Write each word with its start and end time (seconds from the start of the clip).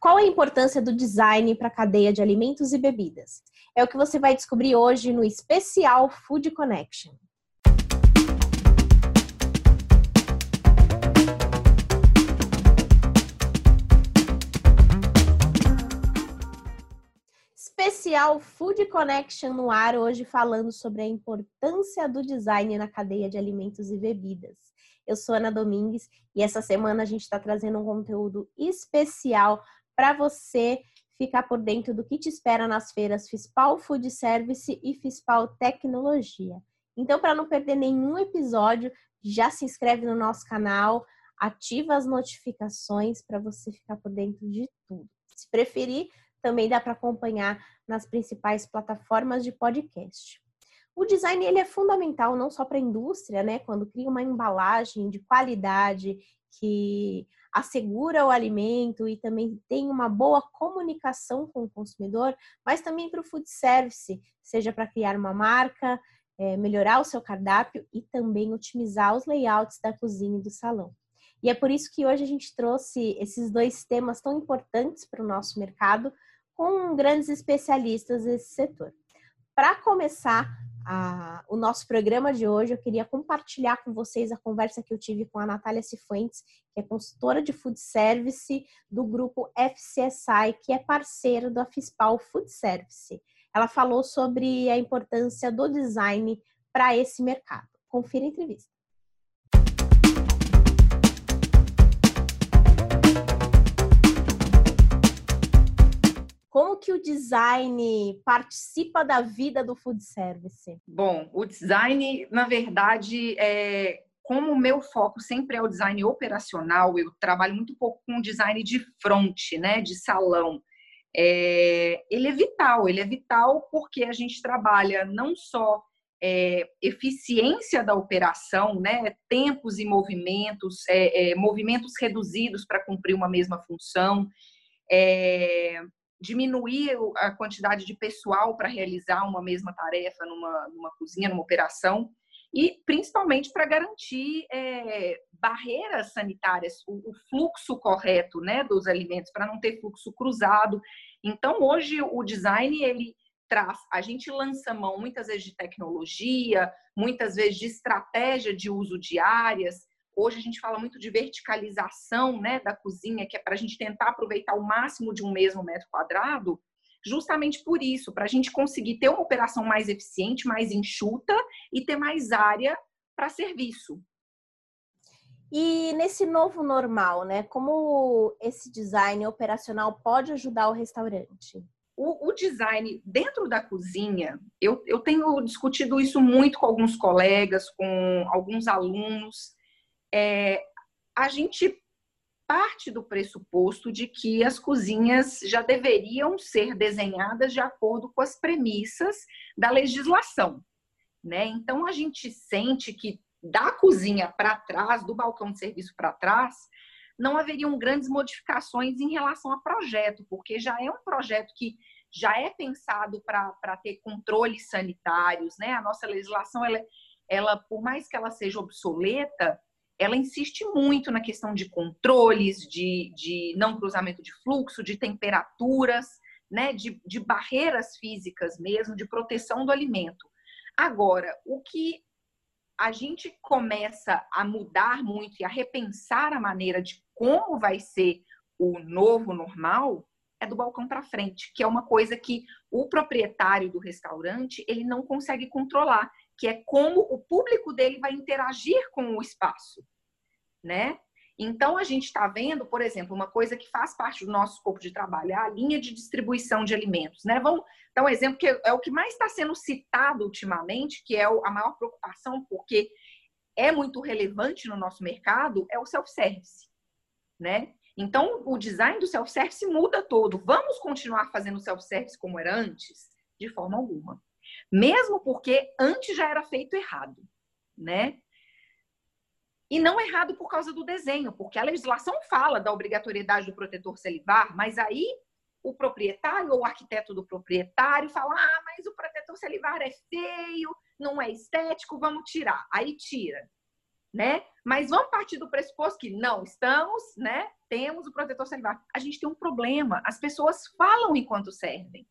Qual 0.00 0.16
a 0.16 0.22
importância 0.22 0.80
do 0.80 0.94
design 0.94 1.52
para 1.56 1.66
a 1.66 1.72
cadeia 1.72 2.12
de 2.12 2.22
alimentos 2.22 2.72
e 2.72 2.78
bebidas? 2.78 3.42
É 3.76 3.82
o 3.82 3.88
que 3.88 3.96
você 3.96 4.16
vai 4.16 4.32
descobrir 4.32 4.76
hoje 4.76 5.12
no 5.12 5.24
especial 5.24 6.08
Food 6.08 6.52
Connection. 6.52 7.14
Especial 17.56 18.38
Food 18.38 18.86
Connection 18.86 19.52
no 19.52 19.68
ar 19.68 19.96
hoje 19.96 20.24
falando 20.24 20.70
sobre 20.70 21.02
a 21.02 21.06
importância 21.06 22.08
do 22.08 22.22
design 22.22 22.78
na 22.78 22.86
cadeia 22.86 23.28
de 23.28 23.36
alimentos 23.36 23.90
e 23.90 23.96
bebidas. 23.96 24.56
Eu 25.08 25.16
sou 25.16 25.34
Ana 25.34 25.50
Domingues 25.50 26.08
e 26.36 26.42
essa 26.42 26.60
semana 26.60 27.02
a 27.02 27.06
gente 27.06 27.22
está 27.22 27.40
trazendo 27.40 27.78
um 27.78 27.84
conteúdo 27.84 28.46
especial 28.58 29.64
para 29.98 30.12
você 30.12 30.80
ficar 31.16 31.42
por 31.42 31.58
dentro 31.58 31.92
do 31.92 32.04
que 32.04 32.16
te 32.16 32.28
espera 32.28 32.68
nas 32.68 32.92
feiras 32.92 33.28
Fispal 33.28 33.76
Food 33.80 34.08
Service 34.12 34.80
e 34.80 34.94
Fispal 34.94 35.48
Tecnologia. 35.56 36.62
Então, 36.96 37.18
para 37.18 37.34
não 37.34 37.48
perder 37.48 37.74
nenhum 37.74 38.16
episódio, 38.16 38.92
já 39.20 39.50
se 39.50 39.64
inscreve 39.64 40.06
no 40.06 40.14
nosso 40.14 40.46
canal, 40.46 41.04
ativa 41.36 41.96
as 41.96 42.06
notificações 42.06 43.20
para 43.26 43.40
você 43.40 43.72
ficar 43.72 43.96
por 43.96 44.12
dentro 44.12 44.48
de 44.48 44.70
tudo. 44.86 45.08
Se 45.34 45.50
preferir, 45.50 46.06
também 46.40 46.68
dá 46.68 46.80
para 46.80 46.92
acompanhar 46.92 47.58
nas 47.86 48.06
principais 48.08 48.70
plataformas 48.70 49.42
de 49.42 49.50
podcast. 49.50 50.40
O 50.94 51.04
design 51.04 51.44
ele 51.44 51.58
é 51.58 51.64
fundamental 51.64 52.36
não 52.36 52.52
só 52.52 52.64
para 52.64 52.78
a 52.78 52.80
indústria, 52.80 53.42
né? 53.42 53.58
Quando 53.58 53.86
cria 53.86 54.08
uma 54.08 54.22
embalagem 54.22 55.10
de 55.10 55.18
qualidade 55.18 56.16
que 56.52 57.26
assegura 57.52 58.24
o 58.24 58.30
alimento 58.30 59.08
e 59.08 59.16
também 59.16 59.60
tem 59.68 59.88
uma 59.88 60.08
boa 60.08 60.42
comunicação 60.52 61.46
com 61.46 61.64
o 61.64 61.70
consumidor, 61.70 62.36
mas 62.64 62.80
também 62.80 63.10
para 63.10 63.20
o 63.20 63.24
food 63.24 63.48
service, 63.48 64.20
seja 64.42 64.72
para 64.72 64.86
criar 64.86 65.16
uma 65.16 65.32
marca, 65.32 66.00
é, 66.38 66.56
melhorar 66.56 67.00
o 67.00 67.04
seu 67.04 67.20
cardápio 67.20 67.86
e 67.92 68.02
também 68.02 68.52
otimizar 68.54 69.16
os 69.16 69.26
layouts 69.26 69.78
da 69.82 69.92
cozinha 69.92 70.38
e 70.38 70.42
do 70.42 70.50
salão. 70.50 70.92
E 71.42 71.50
é 71.50 71.54
por 71.54 71.70
isso 71.70 71.90
que 71.92 72.04
hoje 72.04 72.24
a 72.24 72.26
gente 72.26 72.54
trouxe 72.54 73.16
esses 73.20 73.50
dois 73.50 73.84
temas 73.84 74.20
tão 74.20 74.38
importantes 74.38 75.04
para 75.04 75.22
o 75.22 75.26
nosso 75.26 75.58
mercado 75.58 76.12
com 76.54 76.96
grandes 76.96 77.28
especialistas 77.28 78.24
desse 78.24 78.54
setor. 78.54 78.92
Para 79.54 79.76
começar, 79.76 80.48
a, 80.90 81.44
o 81.46 81.54
nosso 81.54 81.86
programa 81.86 82.32
de 82.32 82.48
hoje, 82.48 82.72
eu 82.72 82.78
queria 82.78 83.04
compartilhar 83.04 83.76
com 83.84 83.92
vocês 83.92 84.32
a 84.32 84.38
conversa 84.38 84.82
que 84.82 84.94
eu 84.94 84.96
tive 84.96 85.26
com 85.26 85.38
a 85.38 85.44
Natália 85.44 85.82
Cifuentes, 85.82 86.42
que 86.72 86.80
é 86.80 86.82
consultora 86.82 87.42
de 87.42 87.52
food 87.52 87.78
service 87.78 88.64
do 88.90 89.04
grupo 89.04 89.52
FCSI, 89.54 90.54
que 90.62 90.72
é 90.72 90.78
parceiro 90.78 91.50
da 91.50 91.66
Fispal 91.66 92.18
Food 92.18 92.50
Service. 92.50 93.20
Ela 93.54 93.68
falou 93.68 94.02
sobre 94.02 94.70
a 94.70 94.78
importância 94.78 95.52
do 95.52 95.68
design 95.68 96.40
para 96.72 96.96
esse 96.96 97.22
mercado. 97.22 97.68
Confira 97.86 98.24
a 98.24 98.28
entrevista. 98.28 98.77
Como 106.58 106.76
que 106.76 106.92
o 106.92 107.00
design 107.00 108.20
participa 108.24 109.04
da 109.04 109.20
vida 109.20 109.62
do 109.62 109.76
food 109.76 110.02
service? 110.02 110.76
Bom, 110.88 111.30
o 111.32 111.44
design, 111.44 112.26
na 112.32 112.48
verdade, 112.48 113.38
é, 113.38 114.02
como 114.24 114.50
o 114.50 114.58
meu 114.58 114.82
foco 114.82 115.20
sempre 115.20 115.56
é 115.56 115.62
o 115.62 115.68
design 115.68 116.02
operacional, 116.02 116.98
eu 116.98 117.12
trabalho 117.20 117.54
muito 117.54 117.76
pouco 117.76 118.02
com 118.04 118.20
design 118.20 118.60
de 118.64 118.84
front, 119.00 119.38
né, 119.60 119.80
de 119.80 119.94
salão. 119.94 120.60
É, 121.16 122.04
ele 122.10 122.26
é 122.26 122.32
vital, 122.32 122.88
ele 122.88 123.02
é 123.02 123.06
vital 123.06 123.68
porque 123.70 124.02
a 124.02 124.12
gente 124.12 124.42
trabalha 124.42 125.04
não 125.04 125.36
só 125.36 125.80
é, 126.20 126.68
eficiência 126.82 127.84
da 127.84 127.94
operação, 127.94 128.80
né, 128.80 129.14
tempos 129.28 129.78
e 129.78 129.84
movimentos, 129.84 130.82
é, 130.88 131.30
é 131.30 131.34
movimentos 131.36 131.92
reduzidos 132.00 132.66
para 132.66 132.84
cumprir 132.84 133.14
uma 133.14 133.28
mesma 133.28 133.62
função, 133.62 134.26
é, 134.90 135.82
diminuir 136.20 136.96
a 137.16 137.30
quantidade 137.30 137.84
de 137.84 137.94
pessoal 137.94 138.56
para 138.56 138.68
realizar 138.68 139.24
uma 139.24 139.42
mesma 139.42 139.72
tarefa 139.72 140.24
numa, 140.26 140.68
numa 140.68 140.90
cozinha, 140.98 141.28
numa 141.28 141.42
operação, 141.42 142.10
e 142.54 142.80
principalmente 142.86 143.52
para 143.52 143.66
garantir 143.66 144.46
é, 144.50 145.20
barreiras 145.32 146.12
sanitárias, 146.12 146.82
o, 146.86 147.10
o, 147.10 147.12
fluxo 147.28 147.78
correto 147.78 148.40
né, 148.40 148.64
dos 148.64 148.86
alimentos, 148.86 149.30
para 149.30 149.46
não 149.46 149.60
ter 149.60 149.78
fluxo 149.80 150.12
cruzado. 150.12 150.80
Então, 151.22 151.62
hoje, 151.62 152.00
o 152.00 152.22
design, 152.24 152.82
ele 152.82 153.14
traz, 153.48 153.78
a 153.92 154.00
gente 154.00 154.30
lança 154.30 154.74
mão 154.74 154.98
muitas 154.98 155.26
vezes 155.26 155.44
de 155.44 155.56
tecnologia, 155.56 156.72
muitas 156.96 157.34
vezes 157.34 157.58
de 157.58 157.66
estratégia 157.66 158.54
de 158.54 158.70
uso 158.70 158.98
de 158.98 159.18
áreas, 159.18 159.86
Hoje 160.20 160.38
a 160.38 160.42
gente 160.42 160.58
fala 160.58 160.80
muito 160.80 160.98
de 160.98 161.10
verticalização 161.10 162.40
né, 162.40 162.58
da 162.58 162.74
cozinha, 162.74 163.24
que 163.24 163.36
é 163.36 163.40
para 163.40 163.54
a 163.54 163.56
gente 163.56 163.78
tentar 163.78 164.08
aproveitar 164.08 164.56
o 164.56 164.66
máximo 164.66 165.14
de 165.14 165.24
um 165.24 165.30
mesmo 165.30 165.62
metro 165.62 165.86
quadrado, 165.92 166.60
justamente 167.06 167.62
por 167.62 167.80
isso, 167.80 168.12
para 168.12 168.24
a 168.24 168.26
gente 168.26 168.50
conseguir 168.50 168.98
ter 168.98 169.10
uma 169.10 169.20
operação 169.20 169.64
mais 169.64 169.88
eficiente, 169.88 170.48
mais 170.48 170.72
enxuta 170.72 171.32
e 171.72 171.84
ter 171.84 171.94
mais 171.94 172.32
área 172.32 172.76
para 173.14 173.28
serviço. 173.28 174.02
E 175.52 175.92
nesse 175.92 176.26
novo 176.26 176.64
normal, 176.64 177.24
né? 177.24 177.44
Como 177.44 178.36
esse 178.42 178.72
design 178.72 179.24
operacional 179.24 180.00
pode 180.02 180.32
ajudar 180.32 180.68
o 180.68 180.72
restaurante? 180.72 181.64
O, 181.96 182.28
o 182.28 182.32
design 182.32 183.00
dentro 183.04 183.48
da 183.48 183.62
cozinha, 183.62 184.36
eu, 184.60 184.82
eu 184.84 184.98
tenho 184.98 185.40
discutido 185.42 186.00
isso 186.00 186.20
muito 186.20 186.58
com 186.58 186.66
alguns 186.66 186.96
colegas, 186.96 187.70
com 187.70 188.26
alguns 188.32 188.66
alunos 188.66 189.56
é, 190.14 190.62
a 191.16 191.28
gente 191.28 191.76
parte 192.46 192.90
do 192.90 193.04
pressuposto 193.04 193.92
de 193.92 194.06
que 194.06 194.42
as 194.42 194.58
cozinhas 194.58 195.40
já 195.42 195.60
deveriam 195.60 196.38
ser 196.38 196.74
desenhadas 196.74 197.52
de 197.52 197.60
acordo 197.60 198.10
com 198.10 198.22
as 198.22 198.40
premissas 198.40 199.16
da 199.56 199.70
legislação, 199.70 200.64
né? 201.22 201.44
Então 201.46 201.86
a 201.86 201.92
gente 201.92 202.30
sente 202.30 202.94
que 202.94 203.20
da 203.42 203.70
cozinha 203.70 204.32
para 204.32 204.56
trás, 204.56 205.04
do 205.04 205.14
balcão 205.14 205.52
de 205.52 205.58
serviço 205.58 205.92
para 205.94 206.12
trás, 206.12 206.56
não 207.18 207.36
haveriam 207.36 207.76
grandes 207.78 208.08
modificações 208.08 208.98
em 208.98 209.10
relação 209.10 209.52
ao 209.52 209.62
projeto, 209.62 210.24
porque 210.30 210.58
já 210.58 210.76
é 210.80 210.90
um 210.90 211.02
projeto 211.04 211.52
que 211.54 211.76
já 212.10 212.38
é 212.38 212.48
pensado 212.48 213.20
para 213.20 213.76
ter 213.82 214.00
controles 214.02 214.68
sanitários, 214.70 215.56
né? 215.58 215.72
A 215.72 215.82
nossa 215.82 216.06
legislação, 216.06 216.64
ela, 216.64 216.80
ela, 217.28 217.56
por 217.56 217.82
mais 217.82 218.08
que 218.08 218.16
ela 218.16 218.30
seja 218.30 218.58
obsoleta, 218.58 219.60
ela 219.98 220.16
insiste 220.16 220.64
muito 220.74 221.10
na 221.10 221.20
questão 221.20 221.52
de 221.52 221.68
controles, 221.68 222.58
de, 222.68 223.12
de 223.16 223.54
não 223.56 223.76
cruzamento 223.78 224.22
de 224.22 224.32
fluxo, 224.42 224.82
de 224.82 224.96
temperaturas, 224.96 226.06
né, 226.50 226.72
de, 226.72 227.00
de 227.04 227.20
barreiras 227.20 227.96
físicas 227.96 228.58
mesmo, 228.58 228.94
de 228.94 229.06
proteção 229.06 229.66
do 229.66 229.72
alimento. 229.72 230.26
Agora, 230.76 231.34
o 231.44 231.60
que 231.60 232.02
a 232.78 232.92
gente 232.92 233.36
começa 233.42 234.24
a 234.32 234.44
mudar 234.44 235.02
muito 235.02 235.34
e 235.40 235.44
a 235.44 235.48
repensar 235.48 236.32
a 236.32 236.40
maneira 236.40 236.80
de 236.80 237.02
como 237.12 237.58
vai 237.58 237.80
ser 237.80 238.22
o 238.56 238.78
novo 238.78 239.34
normal 239.34 240.08
é 240.40 240.46
do 240.46 240.54
balcão 240.54 240.86
para 240.86 241.02
frente, 241.02 241.52
que 241.52 241.64
é 241.64 241.66
uma 241.66 241.84
coisa 241.84 242.16
que 242.16 242.44
o 242.70 242.88
proprietário 242.88 243.70
do 243.70 243.80
restaurante 243.80 244.64
ele 244.68 244.84
não 244.84 245.02
consegue 245.02 245.48
controlar 245.48 246.08
que 246.38 246.46
é 246.46 246.62
como 246.64 247.00
o 247.00 247.18
público 247.18 247.72
dele 247.72 247.98
vai 247.98 248.12
interagir 248.12 248.88
com 248.92 249.16
o 249.16 249.20
espaço, 249.20 249.84
né? 250.62 250.98
Então 251.36 251.76
a 251.76 251.84
gente 251.84 252.04
está 252.04 252.26
vendo, 252.28 252.64
por 252.64 252.80
exemplo, 252.80 253.14
uma 253.14 253.26
coisa 253.28 253.56
que 253.56 253.68
faz 253.70 253.96
parte 253.96 254.24
do 254.24 254.32
nosso 254.32 254.56
escopo 254.56 254.80
de 254.80 254.92
trabalho, 254.92 255.32
é 255.32 255.34
a 255.34 255.48
linha 255.48 255.80
de 255.80 255.92
distribuição 255.92 256.64
de 256.64 256.74
alimentos, 256.74 257.24
né? 257.24 257.40
Vamos 257.40 257.64
dar 257.94 258.04
um 258.04 258.08
exemplo 258.08 258.38
que 258.38 258.46
é 258.46 258.72
o 258.72 258.78
que 258.78 258.90
mais 258.90 259.12
está 259.12 259.28
sendo 259.28 259.54
citado 259.54 260.24
ultimamente, 260.24 261.02
que 261.04 261.16
é 261.16 261.24
a 261.24 261.50
maior 261.50 261.76
preocupação, 261.76 262.44
porque 262.48 262.88
é 263.56 263.72
muito 263.72 264.00
relevante 264.00 264.68
no 264.68 264.76
nosso 264.76 265.02
mercado, 265.02 265.66
é 265.70 265.78
o 265.78 265.86
self-service, 265.86 266.68
né? 267.38 267.74
Então, 267.96 268.44
o 268.46 268.56
design 268.56 269.00
do 269.00 269.08
self-service 269.08 269.66
muda 269.66 270.00
todo. 270.02 270.38
Vamos 270.44 270.78
continuar 270.78 271.32
fazendo 271.32 271.58
self-service 271.58 272.16
como 272.16 272.38
era 272.38 272.54
antes? 272.54 273.08
De 273.40 273.48
forma 273.48 273.76
alguma 273.76 274.22
mesmo 274.70 275.20
porque 275.20 275.72
antes 275.78 276.16
já 276.16 276.28
era 276.28 276.42
feito 276.42 276.74
errado, 276.74 277.16
né? 277.76 278.18
E 279.70 279.78
não 279.78 280.00
errado 280.00 280.34
por 280.34 280.48
causa 280.48 280.72
do 280.72 280.84
desenho, 280.84 281.30
porque 281.32 281.58
a 281.58 281.62
legislação 281.62 282.14
fala 282.30 282.58
da 282.58 282.72
obrigatoriedade 282.72 283.46
do 283.46 283.54
protetor 283.54 283.98
salivar, 283.98 284.56
mas 284.56 284.78
aí 284.78 285.06
o 285.62 285.74
proprietário 285.74 286.50
ou 286.52 286.60
o 286.60 286.64
arquiteto 286.64 287.12
do 287.12 287.26
proprietário 287.26 288.08
fala: 288.08 288.34
ah, 288.34 288.62
mas 288.64 288.86
o 288.86 288.94
protetor 288.94 289.36
salivar 289.36 289.82
é 289.82 289.90
feio, 290.08 290.74
não 290.98 291.20
é 291.20 291.30
estético, 291.30 291.98
vamos 291.98 292.30
tirar. 292.30 292.66
Aí 292.72 292.96
tira, 292.96 293.48
né? 294.12 294.42
Mas 294.64 294.90
vamos 294.90 295.10
partir 295.10 295.38
do 295.38 295.50
pressuposto 295.50 295.98
que 295.98 296.10
não 296.10 296.42
estamos, 296.42 297.02
né? 297.16 297.50
Temos 297.68 298.06
o 298.06 298.12
protetor 298.12 298.46
salivar. 298.46 298.82
A 298.94 298.98
gente 298.98 299.20
tem 299.20 299.28
um 299.28 299.34
problema. 299.34 300.00
As 300.04 300.18
pessoas 300.18 300.66
falam 300.76 301.14
enquanto 301.14 301.52
servem. 301.52 302.08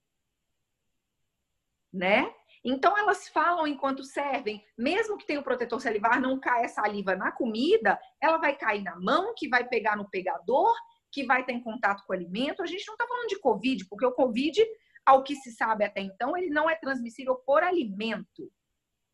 Né? 1.91 2.31
Então 2.63 2.97
elas 2.97 3.27
falam 3.29 3.67
enquanto 3.67 4.03
servem, 4.03 4.63
mesmo 4.77 5.17
que 5.17 5.25
tenha 5.25 5.39
o 5.39 5.43
protetor 5.43 5.79
salivar, 5.79 6.19
não 6.19 6.39
caia 6.39 6.67
saliva 6.67 7.15
na 7.15 7.31
comida, 7.31 7.99
ela 8.21 8.37
vai 8.37 8.55
cair 8.55 8.83
na 8.83 8.95
mão, 8.99 9.33
que 9.35 9.47
vai 9.47 9.67
pegar 9.67 9.95
no 9.95 10.09
pegador, 10.09 10.73
que 11.11 11.25
vai 11.25 11.45
ter 11.45 11.53
em 11.53 11.63
contato 11.63 12.03
com 12.05 12.13
o 12.13 12.15
alimento. 12.15 12.61
A 12.61 12.65
gente 12.65 12.85
não 12.87 12.95
está 12.95 13.07
falando 13.07 13.27
de 13.27 13.39
Covid, 13.39 13.85
porque 13.87 14.05
o 14.05 14.11
Covid, 14.11 14.65
ao 15.05 15.23
que 15.23 15.35
se 15.35 15.51
sabe 15.51 15.85
até 15.85 16.01
então, 16.01 16.35
ele 16.35 16.49
não 16.49 16.69
é 16.69 16.75
transmissível 16.75 17.35
por 17.35 17.63
alimento, 17.63 18.51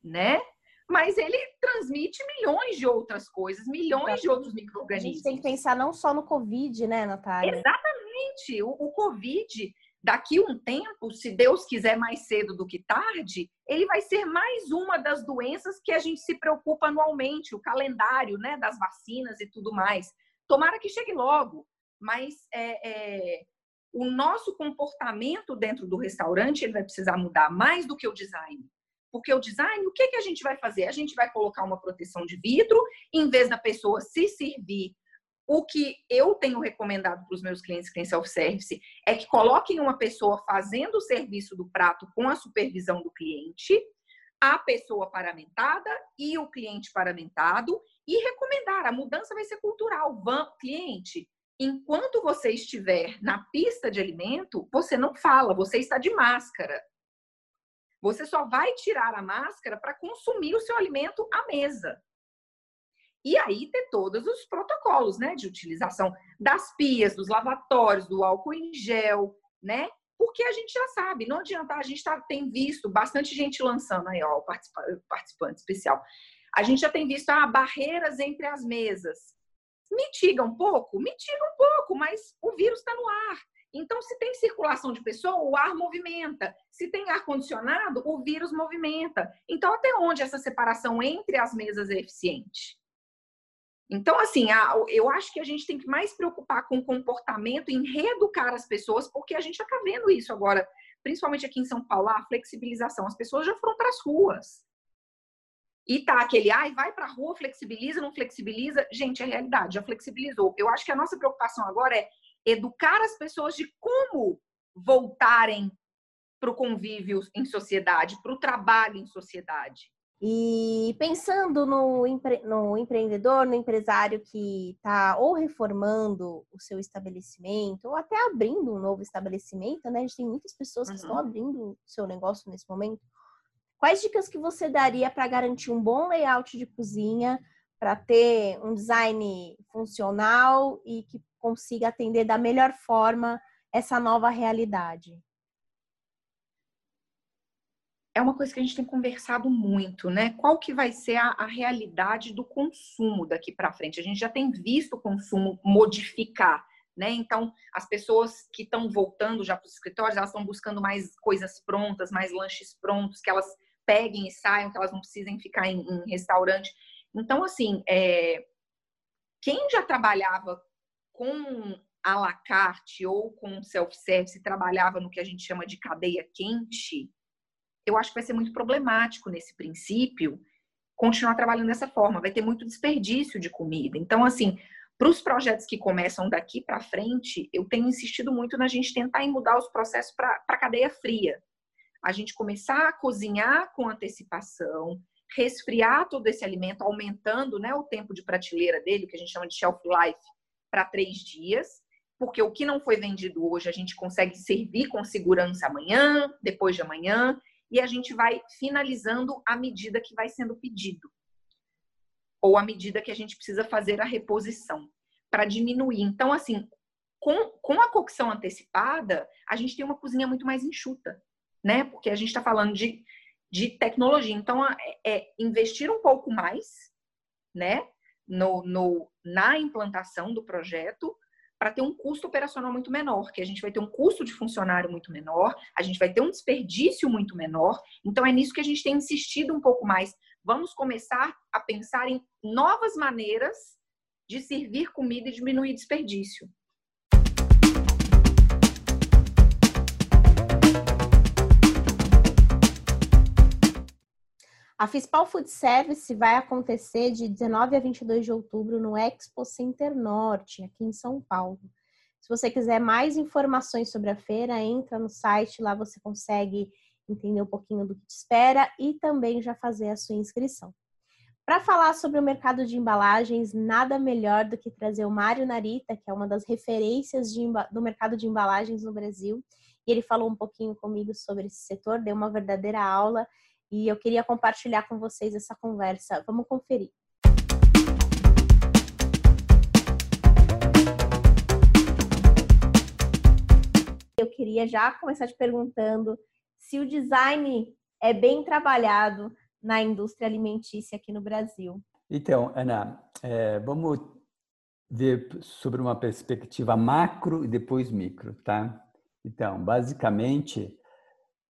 né? 0.04 0.42
Mas 0.90 1.18
ele 1.18 1.38
transmite 1.62 2.24
milhões 2.36 2.78
de 2.78 2.86
outras 2.86 3.30
coisas, 3.30 3.66
milhões 3.68 4.22
de 4.22 4.30
outros 4.30 4.54
micro-organismos. 4.54 5.12
A 5.12 5.14
gente 5.14 5.24
tem 5.24 5.36
que 5.38 5.42
pensar 5.42 5.76
não 5.76 5.94
só 5.94 6.14
no 6.14 6.24
Covid, 6.24 6.86
né, 6.88 7.06
Natália? 7.06 7.52
Exatamente. 7.52 8.62
O, 8.62 8.70
o 8.70 8.92
Covid, 8.92 9.74
daqui 10.04 10.40
um 10.40 10.60
tempo, 10.60 11.12
se 11.14 11.32
Deus 11.32 11.66
quiser 11.66 11.98
mais 11.98 12.28
cedo 12.28 12.56
do 12.56 12.68
que 12.68 12.84
tarde, 12.84 13.50
ele 13.68 13.86
vai 13.86 14.02
ser 14.02 14.26
mais 14.26 14.70
uma 14.72 14.98
das 14.98 15.26
doenças 15.26 15.80
que 15.84 15.94
a 15.94 16.00
gente 16.00 16.20
se 16.20 16.38
preocupa 16.38 16.88
anualmente, 16.88 17.56
o 17.56 17.62
calendário 17.62 18.38
né, 18.38 18.58
das 18.58 18.78
vacinas 18.78 19.40
e 19.40 19.50
tudo 19.50 19.72
mais. 19.72 20.12
Tomara 20.48 20.78
que 20.78 20.90
chegue 20.90 21.14
logo, 21.14 21.66
mas 22.02 22.36
é, 22.54 22.90
é, 22.90 23.44
o 23.94 24.06
nosso 24.06 24.56
comportamento 24.58 25.56
dentro 25.56 25.88
do 25.88 25.96
restaurante 25.96 26.64
ele 26.64 26.74
vai 26.74 26.84
precisar 26.84 27.16
mudar 27.16 27.50
mais 27.50 27.88
do 27.88 27.96
que 27.96 28.08
o 28.08 28.14
design. 28.14 28.62
Porque 29.10 29.34
o 29.34 29.40
design, 29.40 29.86
o 29.86 29.94
que, 29.94 30.08
que 30.08 30.16
a 30.18 30.22
gente 30.22 30.44
vai 30.44 30.58
fazer? 30.58 30.86
A 30.86 30.92
gente 30.92 31.14
vai 31.14 31.32
colocar 31.32 31.64
uma 31.64 31.80
proteção 31.80 32.26
de 32.26 32.36
vidro, 32.36 32.84
em 33.14 33.30
vez 33.30 33.48
da 33.48 33.58
pessoa 33.58 34.02
se 34.02 34.28
servir 34.28 34.94
o 35.48 35.66
que 35.66 35.98
eu 36.10 36.36
tenho 36.36 36.60
recomendado 36.60 37.26
para 37.26 37.36
os 37.36 37.42
meus 37.42 37.62
clientes 37.62 37.90
que 37.90 37.96
têm 37.96 38.06
self-service 38.06 38.80
é 39.08 39.16
que 39.16 39.28
coloquem 39.28 39.80
uma 39.80 39.98
pessoa 39.98 40.42
fazendo 40.46 40.96
o 40.96 41.02
serviço 41.02 41.56
do 41.56 41.70
prato 41.70 42.08
com 42.16 42.30
a 42.30 42.36
supervisão 42.36 43.02
do 43.02 43.12
cliente, 43.12 43.80
a 44.42 44.58
pessoa 44.60 45.10
paramentada 45.10 45.90
e 46.18 46.38
o 46.38 46.50
cliente 46.50 46.92
paramentado, 46.94 47.82
e 48.08 48.18
recomendar. 48.24 48.86
A 48.86 48.92
mudança 48.92 49.34
vai 49.34 49.44
ser 49.46 49.58
cultural. 49.58 50.22
Cliente, 50.60 51.30
enquanto 51.60 52.22
você 52.22 52.52
estiver 52.52 53.18
na 53.22 53.46
pista 53.52 53.90
de 53.90 54.00
alimento, 54.00 54.68
você 54.72 54.98
não 54.98 55.16
fala, 55.16 55.54
você 55.54 55.78
está 55.78 55.98
de 55.98 56.10
máscara. 56.10 56.82
Você 58.02 58.26
só 58.26 58.46
vai 58.50 58.74
tirar 58.74 59.16
a 59.16 59.22
máscara 59.22 59.78
para 59.78 59.94
consumir 59.94 60.56
o 60.56 60.60
seu 60.60 60.76
alimento 60.78 61.26
à 61.34 61.48
mesa. 61.48 62.02
E 63.24 63.38
aí 63.38 63.70
ter 63.72 63.90
todos 63.90 64.26
os 64.28 64.46
protocolos, 64.46 65.18
né, 65.18 65.36
de 65.36 65.48
utilização 65.48 66.14
das 66.40 66.76
pias, 66.76 67.16
dos 67.16 67.30
lavatórios, 67.30 68.08
do 68.08 68.24
álcool 68.24 68.54
em 68.54 68.74
gel, 68.74 69.36
né? 69.62 69.90
Porque 70.18 70.44
a 70.44 70.52
gente 70.52 70.72
já 70.72 70.88
sabe, 70.90 71.26
não 71.26 71.40
adianta, 71.40 71.74
a 71.76 71.82
gente 71.82 72.04
tá, 72.04 72.20
tem 72.22 72.50
visto 72.50 72.90
bastante 72.90 73.34
gente 73.34 73.64
lançando 73.64 74.08
aí, 74.10 74.22
ó, 74.24 74.38
o 74.38 74.42
participante, 74.42 75.02
participante 75.10 75.60
especial. 75.60 76.02
A 76.56 76.64
gente 76.64 76.80
já 76.82 76.90
tem 76.90 77.08
visto 77.08 77.30
ah, 77.30 77.48
barreiras 77.48 78.20
entre 78.20 78.46
as 78.46 78.64
mesas. 78.64 79.18
Mitiga 79.92 80.44
um 80.44 80.56
pouco? 80.56 81.00
Mitiga 81.00 81.44
um 81.54 81.58
pouco, 81.58 81.96
mas 81.96 82.36
o 82.42 82.56
vírus 82.56 82.80
está 82.80 82.94
no 82.96 83.08
ar. 83.08 83.40
Então, 83.74 84.00
se 84.04 84.18
tem 84.20 84.34
circulação 84.36 84.94
de 84.94 85.02
pessoa, 85.02 85.42
o 85.42 85.58
ar 85.58 85.74
movimenta. 85.74 86.56
Se 86.72 86.90
tem 86.92 87.10
ar-condicionado, 87.10 88.04
o 88.06 88.24
vírus 88.24 88.52
movimenta. 88.52 89.32
Então, 89.50 89.74
até 89.74 89.96
onde 89.96 90.22
essa 90.22 90.38
separação 90.38 91.02
entre 91.02 91.38
as 91.38 91.54
mesas 91.56 91.90
é 91.90 91.96
eficiente? 91.96 92.78
Então, 93.90 94.20
assim, 94.20 94.48
eu 94.88 95.10
acho 95.10 95.32
que 95.34 95.40
a 95.40 95.44
gente 95.44 95.68
tem 95.68 95.78
que 95.78 95.88
mais 95.88 96.16
preocupar 96.16 96.68
com 96.68 96.78
o 96.78 96.86
comportamento, 96.86 97.70
em 97.70 97.84
reeducar 97.84 98.54
as 98.54 98.68
pessoas, 98.68 99.08
porque 99.08 99.36
a 99.36 99.42
gente 99.42 99.58
já 99.58 99.64
está 99.64 99.80
vendo 99.84 100.10
isso 100.10 100.34
agora, 100.34 100.68
principalmente 101.04 101.46
aqui 101.46 101.60
em 101.60 101.66
São 101.66 101.84
Paulo, 101.86 102.10
a 102.10 102.24
flexibilização. 102.24 103.06
As 103.06 103.16
pessoas 103.16 103.46
já 103.46 103.56
foram 103.58 103.76
para 103.78 103.90
as 103.90 104.00
ruas. 104.06 104.64
E 105.86 106.06
tá 106.06 106.22
aquele, 106.22 106.50
ai, 106.50 106.74
vai 106.74 106.94
para 106.94 107.06
a 107.06 107.12
rua, 107.12 107.36
flexibiliza, 107.36 108.00
não 108.00 108.14
flexibiliza. 108.14 108.88
Gente, 108.92 109.22
é 109.22 109.26
realidade, 109.26 109.76
já 109.76 109.84
flexibilizou. 109.84 110.56
Eu 110.58 110.70
acho 110.70 110.86
que 110.86 110.92
a 110.92 110.96
nossa 110.96 111.18
preocupação 111.18 111.66
agora 111.66 111.96
é 111.96 112.10
educar 112.46 113.02
as 113.02 113.18
pessoas 113.18 113.54
de 113.56 113.72
como 113.80 114.42
voltarem 114.74 115.72
para 116.40 116.50
o 116.50 116.56
convívio 116.56 117.22
em 117.36 117.46
sociedade, 117.46 118.22
para 118.22 118.34
o 118.34 118.40
trabalho 118.40 118.98
em 118.98 119.06
sociedade. 119.06 119.92
E 120.26 120.96
pensando 120.98 121.66
no, 121.66 122.08
empre... 122.08 122.42
no 122.46 122.78
empreendedor, 122.78 123.46
no 123.46 123.56
empresário 123.56 124.22
que 124.22 124.70
está 124.70 125.18
ou 125.18 125.34
reformando 125.34 126.46
o 126.50 126.62
seu 126.62 126.80
estabelecimento, 126.80 127.90
ou 127.90 127.96
até 127.98 128.16
abrindo 128.28 128.74
um 128.74 128.80
novo 128.80 129.02
estabelecimento, 129.02 129.92
né? 129.92 130.00
A 130.00 130.02
gente 130.04 130.16
tem 130.16 130.26
muitas 130.26 130.54
pessoas 130.54 130.88
que 130.88 130.94
uhum. 130.94 131.02
estão 131.02 131.18
abrindo 131.18 131.72
o 131.72 131.78
seu 131.86 132.08
negócio 132.08 132.50
nesse 132.50 132.64
momento. 132.70 133.02
Quais 133.78 134.02
dicas 134.02 134.30
que 134.30 134.38
você 134.38 134.70
daria 134.70 135.12
para 135.12 135.28
garantir 135.28 135.72
um 135.72 135.84
bom 135.84 136.08
layout 136.08 136.58
de 136.58 136.66
cozinha, 136.68 137.38
para 137.78 137.94
ter 137.94 138.58
um 138.64 138.74
design 138.74 139.58
funcional 139.74 140.82
e 140.86 141.04
que 141.04 141.22
consiga 141.38 141.90
atender 141.90 142.24
da 142.24 142.38
melhor 142.38 142.72
forma 142.72 143.42
essa 143.74 144.00
nova 144.00 144.30
realidade? 144.30 145.22
É 148.16 148.22
uma 148.22 148.36
coisa 148.36 148.54
que 148.54 148.60
a 148.60 148.64
gente 148.64 148.76
tem 148.76 148.86
conversado 148.86 149.50
muito, 149.50 150.10
né? 150.10 150.34
Qual 150.34 150.60
que 150.60 150.74
vai 150.74 150.92
ser 150.92 151.16
a, 151.16 151.30
a 151.32 151.46
realidade 151.46 152.32
do 152.32 152.46
consumo 152.46 153.26
daqui 153.26 153.52
para 153.52 153.74
frente? 153.74 154.00
A 154.00 154.04
gente 154.04 154.20
já 154.20 154.30
tem 154.30 154.52
visto 154.52 154.94
o 154.94 155.02
consumo 155.02 155.60
modificar, 155.64 156.64
né? 156.96 157.10
Então, 157.10 157.52
as 157.74 157.88
pessoas 157.90 158.48
que 158.54 158.64
estão 158.64 158.88
voltando 158.88 159.44
já 159.44 159.58
para 159.58 159.66
os 159.66 159.74
escritórios, 159.74 160.16
elas 160.16 160.30
estão 160.30 160.46
buscando 160.46 160.80
mais 160.80 161.18
coisas 161.20 161.60
prontas, 161.60 162.12
mais 162.12 162.32
lanches 162.32 162.78
prontos, 162.80 163.20
que 163.20 163.32
elas 163.32 163.48
peguem 163.86 164.28
e 164.28 164.32
saiam, 164.32 164.72
que 164.72 164.78
elas 164.78 164.92
não 164.92 165.00
precisem 165.00 165.40
ficar 165.40 165.68
em, 165.68 165.82
em 165.82 166.10
restaurante. 166.10 166.72
Então, 167.16 167.44
assim, 167.44 167.84
é... 167.90 168.46
quem 169.42 169.70
já 169.72 169.82
trabalhava 169.82 170.62
com 171.12 171.82
à 172.04 172.20
la 172.20 172.34
carte 172.34 173.06
ou 173.06 173.32
com 173.32 173.64
self-service, 173.64 174.44
trabalhava 174.44 175.00
no 175.00 175.10
que 175.10 175.20
a 175.20 175.24
gente 175.24 175.42
chama 175.42 175.66
de 175.66 175.78
cadeia 175.78 176.28
quente, 176.34 177.10
eu 177.86 177.98
acho 177.98 178.10
que 178.10 178.16
vai 178.16 178.24
ser 178.24 178.34
muito 178.34 178.54
problemático 178.54 179.30
nesse 179.30 179.56
princípio 179.56 180.40
continuar 180.96 181.36
trabalhando 181.36 181.68
dessa 181.68 181.88
forma. 181.88 182.22
Vai 182.22 182.32
ter 182.32 182.42
muito 182.42 182.66
desperdício 182.66 183.40
de 183.40 183.50
comida. 183.50 183.98
Então, 183.98 184.24
assim, 184.24 184.58
para 184.98 185.10
os 185.10 185.22
projetos 185.22 185.66
que 185.66 185.78
começam 185.78 186.30
daqui 186.30 186.62
para 186.62 186.80
frente, 186.80 187.50
eu 187.52 187.66
tenho 187.66 187.88
insistido 187.88 188.32
muito 188.32 188.58
na 188.58 188.68
gente 188.68 188.94
tentar 188.94 189.26
mudar 189.28 189.58
os 189.58 189.68
processos 189.68 190.16
para 190.16 190.44
a 190.48 190.58
cadeia 190.58 190.90
fria. 190.90 191.42
A 192.04 192.12
gente 192.12 192.34
começar 192.34 192.88
a 192.88 192.94
cozinhar 192.94 193.74
com 193.74 193.90
antecipação, 193.90 195.02
resfriar 195.36 196.08
todo 196.10 196.28
esse 196.28 196.44
alimento, 196.44 196.84
aumentando 196.84 197.58
né, 197.60 197.74
o 197.74 197.84
tempo 197.84 198.14
de 198.14 198.24
prateleira 198.24 198.82
dele, 198.82 199.08
que 199.08 199.16
a 199.16 199.20
gente 199.20 199.32
chama 199.32 199.48
de 199.48 199.56
shelf 199.56 199.80
life, 199.86 200.20
para 200.70 200.86
três 200.86 201.18
dias, 201.18 201.68
porque 202.18 202.42
o 202.42 202.52
que 202.52 202.66
não 202.66 202.80
foi 202.80 202.96
vendido 202.96 203.46
hoje 203.46 203.70
a 203.70 203.72
gente 203.72 203.96
consegue 203.96 204.36
servir 204.36 204.88
com 204.88 205.04
segurança 205.04 205.68
amanhã, 205.68 206.34
depois 206.42 206.76
de 206.76 206.82
amanhã, 206.82 207.40
e 207.74 207.80
a 207.80 207.88
gente 207.88 208.14
vai 208.14 208.40
finalizando 208.60 209.42
à 209.48 209.58
medida 209.58 210.00
que 210.00 210.14
vai 210.14 210.30
sendo 210.30 210.56
pedido. 210.56 211.12
Ou 212.40 212.56
à 212.56 212.64
medida 212.64 213.02
que 213.02 213.10
a 213.10 213.16
gente 213.16 213.36
precisa 213.36 213.64
fazer 213.64 214.00
a 214.00 214.06
reposição 214.06 214.88
para 215.32 215.44
diminuir. 215.44 216.04
Então, 216.04 216.32
assim, 216.32 216.70
com, 217.20 217.50
com 217.64 217.82
a 217.82 217.90
cocção 217.90 218.30
antecipada, 218.30 219.28
a 219.50 219.56
gente 219.56 219.76
tem 219.76 219.84
uma 219.84 219.98
cozinha 219.98 220.28
muito 220.28 220.46
mais 220.46 220.64
enxuta, 220.64 221.20
né? 221.64 221.84
Porque 221.86 222.12
a 222.12 222.16
gente 222.16 222.28
está 222.28 222.44
falando 222.44 222.74
de, 222.74 223.04
de 223.52 223.72
tecnologia. 223.72 224.36
Então, 224.36 224.64
é, 224.64 224.78
é 225.04 225.34
investir 225.40 225.90
um 225.90 226.00
pouco 226.00 226.30
mais, 226.30 226.92
né? 227.56 227.88
No, 228.28 228.62
no, 228.64 229.12
na 229.26 229.58
implantação 229.58 230.32
do 230.32 230.46
projeto, 230.46 231.18
para 231.64 231.72
ter 231.72 231.82
um 231.82 231.96
custo 231.96 232.28
operacional 232.28 232.74
muito 232.74 232.92
menor, 232.92 233.32
que 233.32 233.42
a 233.42 233.46
gente 233.46 233.62
vai 233.62 233.72
ter 233.72 233.80
um 233.80 233.88
custo 233.88 234.26
de 234.26 234.34
funcionário 234.34 234.92
muito 234.92 235.14
menor, 235.14 235.56
a 235.80 235.82
gente 235.82 235.98
vai 235.98 236.12
ter 236.12 236.20
um 236.20 236.30
desperdício 236.30 237.10
muito 237.10 237.38
menor. 237.38 237.82
Então 238.04 238.26
é 238.26 238.34
nisso 238.34 238.52
que 238.52 238.60
a 238.60 238.66
gente 238.66 238.84
tem 238.84 238.96
insistido 238.96 239.54
um 239.54 239.62
pouco 239.62 239.88
mais. 239.88 240.14
Vamos 240.44 240.74
começar 240.74 241.34
a 241.54 241.62
pensar 241.62 242.10
em 242.10 242.22
novas 242.44 242.96
maneiras 242.98 243.58
de 244.28 244.42
servir 244.42 244.92
comida 244.92 245.30
e 245.30 245.32
diminuir 245.32 245.74
desperdício. 245.74 246.50
A 254.78 254.88
Fispal 254.88 255.26
Food 255.26 255.50
Service 255.50 256.14
vai 256.16 256.36
acontecer 256.36 257.12
de 257.12 257.30
19 257.30 257.76
a 257.76 257.80
22 257.80 258.26
de 258.26 258.32
outubro 258.32 258.80
no 258.80 258.98
Expo 258.98 259.46
Center 259.46 259.96
Norte, 259.96 260.64
aqui 260.64 260.84
em 260.84 260.92
São 260.92 261.22
Paulo. 261.22 261.60
Se 262.20 262.28
você 262.28 262.50
quiser 262.50 262.80
mais 262.80 263.16
informações 263.16 263.92
sobre 263.92 264.10
a 264.10 264.16
feira, 264.16 264.60
entra 264.60 264.98
no 264.98 265.10
site, 265.10 265.62
lá 265.62 265.76
você 265.76 266.00
consegue 266.02 266.70
entender 267.08 267.42
um 267.42 267.46
pouquinho 267.46 267.86
do 267.86 267.96
que 267.96 268.06
te 268.06 268.16
espera 268.16 268.72
e 268.80 268.96
também 268.96 269.42
já 269.42 269.54
fazer 269.54 269.90
a 269.90 269.96
sua 269.96 270.16
inscrição. 270.16 270.74
Para 271.46 271.60
falar 271.60 271.94
sobre 271.94 272.20
o 272.20 272.24
mercado 272.24 272.66
de 272.66 272.78
embalagens, 272.78 273.54
nada 273.54 274.00
melhor 274.00 274.46
do 274.46 274.58
que 274.58 274.72
trazer 274.72 275.06
o 275.06 275.12
Mário 275.12 275.46
Narita, 275.46 275.96
que 275.96 276.10
é 276.10 276.14
uma 276.14 276.28
das 276.28 276.46
referências 276.48 277.32
de, 277.32 277.42
do 277.72 277.82
mercado 277.82 278.18
de 278.18 278.26
embalagens 278.26 278.84
no 278.84 278.94
Brasil. 278.94 279.44
E 279.86 279.92
ele 279.92 280.02
falou 280.02 280.30
um 280.30 280.36
pouquinho 280.36 280.74
comigo 280.74 281.14
sobre 281.14 281.46
esse 281.46 281.66
setor, 281.66 282.00
deu 282.00 282.16
uma 282.16 282.32
verdadeira 282.32 282.82
aula 282.82 283.28
e 283.74 283.88
eu 283.88 283.98
queria 283.98 284.24
compartilhar 284.24 284.88
com 284.88 285.00
vocês 285.00 285.34
essa 285.34 285.56
conversa. 285.60 286.24
Vamos 286.28 286.46
conferir. 286.48 286.92
Eu 294.16 294.30
queria 294.30 294.68
já 294.68 294.92
começar 294.92 295.26
te 295.26 295.36
perguntando 295.36 296.16
se 296.60 296.80
o 296.80 296.88
design 296.88 297.76
é 298.00 298.14
bem 298.14 298.44
trabalhado 298.44 299.36
na 299.62 299.82
indústria 299.82 300.28
alimentícia 300.28 300.96
aqui 300.96 301.12
no 301.12 301.20
Brasil. 301.20 301.82
Então, 302.08 302.52
Ana, 302.56 303.04
é, 303.24 303.58
vamos 303.58 304.00
ver 304.88 305.30
sobre 305.42 305.82
uma 305.82 306.00
perspectiva 306.00 306.78
macro 306.78 307.44
e 307.44 307.48
depois 307.48 307.90
micro, 307.90 308.36
tá? 308.44 308.88
Então, 309.26 309.58
basicamente, 309.64 310.78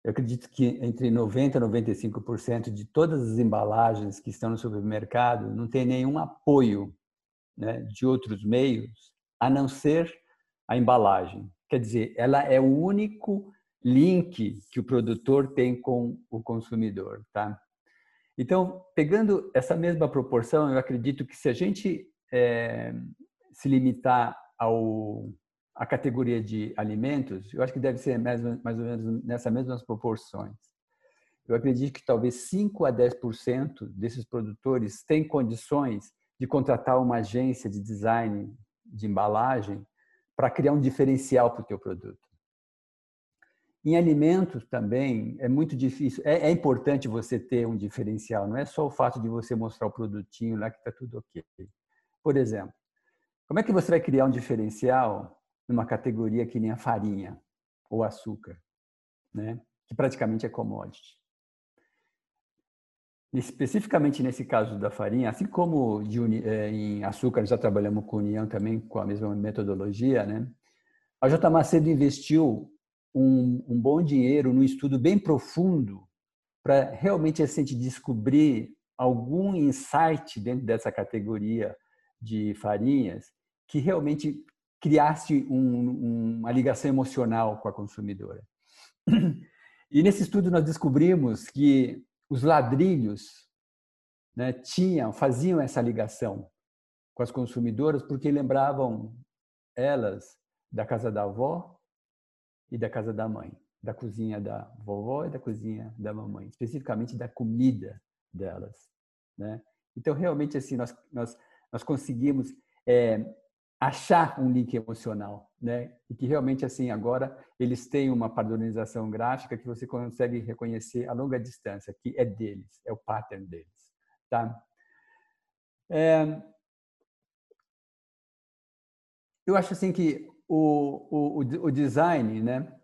eu 0.05 0.11
acredito 0.11 0.47
que 0.51 0.77
entre 0.83 1.09
90% 1.09 1.55
e 1.55 1.59
95% 1.59 2.69
de 2.69 2.85
todas 2.85 3.27
as 3.27 3.39
embalagens 3.39 4.19
que 4.19 4.29
estão 4.29 4.51
no 4.51 4.57
supermercado 4.57 5.49
não 5.49 5.67
tem 5.67 5.83
nenhum 5.83 6.19
apoio 6.19 6.95
né, 7.57 7.81
de 7.81 8.05
outros 8.05 8.45
meios 8.45 9.11
a 9.39 9.49
não 9.49 9.67
ser 9.67 10.13
a 10.67 10.77
embalagem. 10.77 11.51
Quer 11.67 11.79
dizer, 11.79 12.13
ela 12.17 12.43
é 12.43 12.59
o 12.59 12.77
único 12.77 13.51
link 13.83 14.59
que 14.69 14.79
o 14.79 14.83
produtor 14.83 15.55
tem 15.55 15.81
com 15.81 16.19
o 16.29 16.39
consumidor, 16.39 17.25
tá? 17.33 17.59
Então, 18.37 18.85
pegando 18.93 19.49
essa 19.55 19.75
mesma 19.75 20.07
proporção, 20.07 20.69
eu 20.69 20.77
acredito 20.77 21.25
que 21.25 21.35
se 21.35 21.49
a 21.49 21.53
gente 21.53 22.07
é, 22.31 22.93
se 23.53 23.67
limitar 23.67 24.37
ao 24.55 25.31
a 25.75 25.85
categoria 25.85 26.41
de 26.41 26.73
alimentos, 26.77 27.53
eu 27.53 27.61
acho 27.61 27.73
que 27.73 27.79
deve 27.79 27.97
ser 27.97 28.17
mais, 28.17 28.41
mais 28.63 28.79
ou 28.79 28.85
menos 28.85 29.23
nessas 29.25 29.51
mesmas 29.51 29.83
proporções. 29.83 30.55
Eu 31.47 31.55
acredito 31.55 31.93
que 31.93 32.05
talvez 32.05 32.49
5 32.49 32.85
a 32.85 32.93
10% 32.93 33.87
desses 33.89 34.23
produtores 34.25 35.03
têm 35.03 35.27
condições 35.27 36.11
de 36.39 36.47
contratar 36.47 36.99
uma 36.99 37.17
agência 37.17 37.69
de 37.69 37.79
design 37.79 38.51
de 38.85 39.05
embalagem 39.05 39.85
para 40.35 40.49
criar 40.49 40.71
um 40.71 40.79
diferencial 40.79 41.51
para 41.51 41.61
o 41.61 41.65
teu 41.65 41.77
produto. 41.77 42.19
Em 43.83 43.95
alimentos 43.95 44.65
também 44.65 45.35
é 45.39 45.47
muito 45.47 45.75
difícil. 45.75 46.23
É, 46.25 46.47
é, 46.47 46.51
importante 46.51 47.07
você 47.07 47.37
ter 47.37 47.67
um 47.67 47.77
diferencial. 47.77 48.47
Não 48.47 48.57
é 48.57 48.65
só 48.65 48.85
o 48.87 48.89
fato 48.89 49.21
de 49.21 49.29
você 49.29 49.55
mostrar 49.55 49.87
o 49.87 49.91
produtinho 49.91 50.57
lá 50.57 50.71
que 50.71 50.77
está 50.77 50.91
tudo 50.91 51.19
ok. 51.19 51.45
Por 52.23 52.35
exemplo, 52.35 52.73
como 53.47 53.59
é 53.59 53.63
que 53.63 53.71
você 53.71 53.91
vai 53.91 53.99
criar 53.99 54.25
um 54.25 54.31
diferencial 54.31 55.39
numa 55.67 55.85
categoria 55.85 56.45
que 56.45 56.59
nem 56.59 56.71
a 56.71 56.77
farinha 56.77 57.39
ou 57.89 58.03
açúcar, 58.03 58.59
né? 59.33 59.59
que 59.87 59.95
praticamente 59.95 60.45
é 60.45 60.49
commodity? 60.49 61.19
Especificamente 63.33 64.23
nesse 64.23 64.45
caso 64.45 64.79
da 64.79 64.89
farinha, 64.89 65.29
assim 65.29 65.45
como 65.45 66.01
é, 66.45 66.69
em 66.69 67.03
açúcar 67.03 67.45
já 67.45 67.57
trabalhamos 67.57 68.05
com 68.05 68.17
União 68.17 68.47
também 68.47 68.79
com 68.79 68.99
a 68.99 69.05
mesma 69.05 69.35
metodologia, 69.35 70.25
né? 70.25 70.49
A 71.19 71.27
J. 71.27 71.49
Macedo 71.49 71.89
investiu 71.89 72.71
um, 73.13 73.63
um 73.67 73.79
bom 73.79 74.01
dinheiro 74.01 74.53
num 74.53 74.63
estudo 74.63 74.99
bem 74.99 75.17
profundo 75.17 76.07
para 76.63 76.91
realmente 76.91 77.43
assim, 77.43 77.63
descobrir 77.63 78.73
algum 78.97 79.55
insight 79.55 80.39
dentro 80.39 80.65
dessa 80.65 80.91
categoria 80.91 81.75
de 82.21 82.53
farinhas 82.55 83.25
que 83.67 83.79
realmente 83.79 84.43
criasse 84.81 85.45
um, 85.49 86.37
uma 86.39 86.51
ligação 86.51 86.89
emocional 86.89 87.59
com 87.61 87.67
a 87.67 87.73
consumidora. 87.73 88.43
E 89.91 90.01
nesse 90.03 90.23
estudo 90.23 90.49
nós 90.49 90.63
descobrimos 90.63 91.47
que 91.47 92.03
os 92.29 92.43
ladrilhos 92.43 93.47
né, 94.35 94.51
tinham, 94.51 95.13
faziam 95.13 95.61
essa 95.61 95.81
ligação 95.81 96.49
com 97.13 97.23
as 97.23 97.31
consumidoras 97.31 98.03
porque 98.03 98.29
lembravam 98.31 99.15
elas 99.75 100.37
da 100.71 100.85
casa 100.85 101.11
da 101.11 101.23
avó 101.23 101.79
e 102.71 102.77
da 102.77 102.89
casa 102.89 103.13
da 103.13 103.29
mãe, 103.29 103.57
da 103.81 103.93
cozinha 103.93 104.41
da 104.41 104.63
vovó 104.79 105.25
e 105.25 105.29
da 105.29 105.39
cozinha 105.39 105.93
da 105.97 106.13
mamãe, 106.13 106.47
especificamente 106.47 107.15
da 107.15 107.29
comida 107.29 108.01
delas, 108.33 108.89
né? 109.37 109.61
Então 109.95 110.13
realmente 110.13 110.57
assim 110.57 110.75
nós 110.75 110.93
nós 111.11 111.37
nós 111.71 111.83
conseguimos 111.83 112.53
é, 112.85 113.23
achar 113.79 114.39
um 114.39 114.51
link 114.51 114.73
emocional, 114.73 115.51
né? 115.61 115.95
E 116.09 116.15
que 116.15 116.25
realmente 116.25 116.65
assim 116.65 116.91
agora 116.91 117.37
eles 117.59 117.87
têm 117.87 118.09
uma 118.09 118.29
padronização 118.29 119.09
gráfica 119.09 119.57
que 119.57 119.65
você 119.65 119.85
consegue 119.85 120.39
reconhecer 120.39 121.07
a 121.07 121.13
longa 121.13 121.39
distância, 121.39 121.95
que 122.01 122.13
é 122.17 122.25
deles, 122.25 122.81
é 122.85 122.93
o 122.93 122.97
pattern 122.97 123.45
deles, 123.45 123.93
tá? 124.29 124.57
É, 125.89 126.41
eu 129.45 129.55
acho 129.55 129.73
assim 129.73 129.91
que 129.91 130.27
o, 130.47 131.37
o, 131.37 131.39
o 131.39 131.71
design, 131.71 132.41
né, 132.41 132.79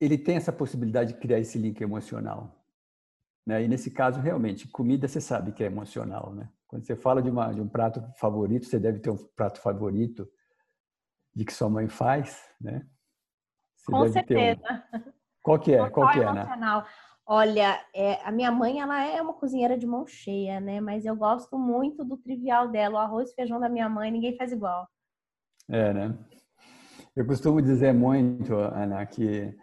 ele 0.00 0.18
tem 0.18 0.36
essa 0.36 0.52
possibilidade 0.52 1.12
de 1.12 1.20
criar 1.20 1.38
esse 1.38 1.58
link 1.58 1.80
emocional. 1.80 2.64
Né? 3.46 3.64
E 3.64 3.68
nesse 3.68 3.90
caso, 3.90 4.20
realmente, 4.20 4.68
comida 4.68 5.08
você 5.08 5.20
sabe 5.20 5.52
que 5.52 5.62
é 5.62 5.66
emocional. 5.66 6.34
Né? 6.34 6.48
Quando 6.68 6.84
você 6.84 6.94
fala 6.94 7.22
de, 7.22 7.30
uma, 7.30 7.50
de 7.52 7.60
um 7.60 7.68
prato 7.68 8.00
favorito, 8.18 8.66
você 8.66 8.78
deve 8.78 9.00
ter 9.00 9.10
um 9.10 9.16
prato 9.34 9.60
favorito 9.60 10.28
de 11.34 11.44
que 11.44 11.52
sua 11.52 11.70
mãe 11.70 11.88
faz, 11.88 12.44
né? 12.60 12.86
Você 13.74 13.90
Com 13.90 14.08
certeza. 14.08 14.60
Um... 14.94 15.12
Qual 15.42 15.58
que 15.58 15.72
é? 15.72 15.90
Qual 15.90 16.12
que 16.12 16.20
é, 16.20 16.32
né? 16.32 16.46
Olha, 17.30 17.78
é, 17.94 18.14
a 18.22 18.30
minha 18.30 18.50
mãe, 18.50 18.80
ela 18.80 19.02
é 19.02 19.20
uma 19.20 19.34
cozinheira 19.34 19.76
de 19.78 19.86
mão 19.86 20.06
cheia, 20.06 20.60
né? 20.60 20.80
Mas 20.80 21.06
eu 21.06 21.16
gosto 21.16 21.58
muito 21.58 22.04
do 22.04 22.16
trivial 22.16 22.68
dela. 22.68 22.96
O 22.96 22.98
arroz 22.98 23.30
e 23.30 23.34
feijão 23.34 23.58
da 23.58 23.68
minha 23.68 23.88
mãe, 23.88 24.10
ninguém 24.10 24.36
faz 24.36 24.52
igual. 24.52 24.86
É, 25.70 25.92
né? 25.92 26.18
Eu 27.14 27.26
costumo 27.26 27.60
dizer 27.62 27.92
muito, 27.92 28.54
Ana, 28.54 29.04
que 29.06 29.54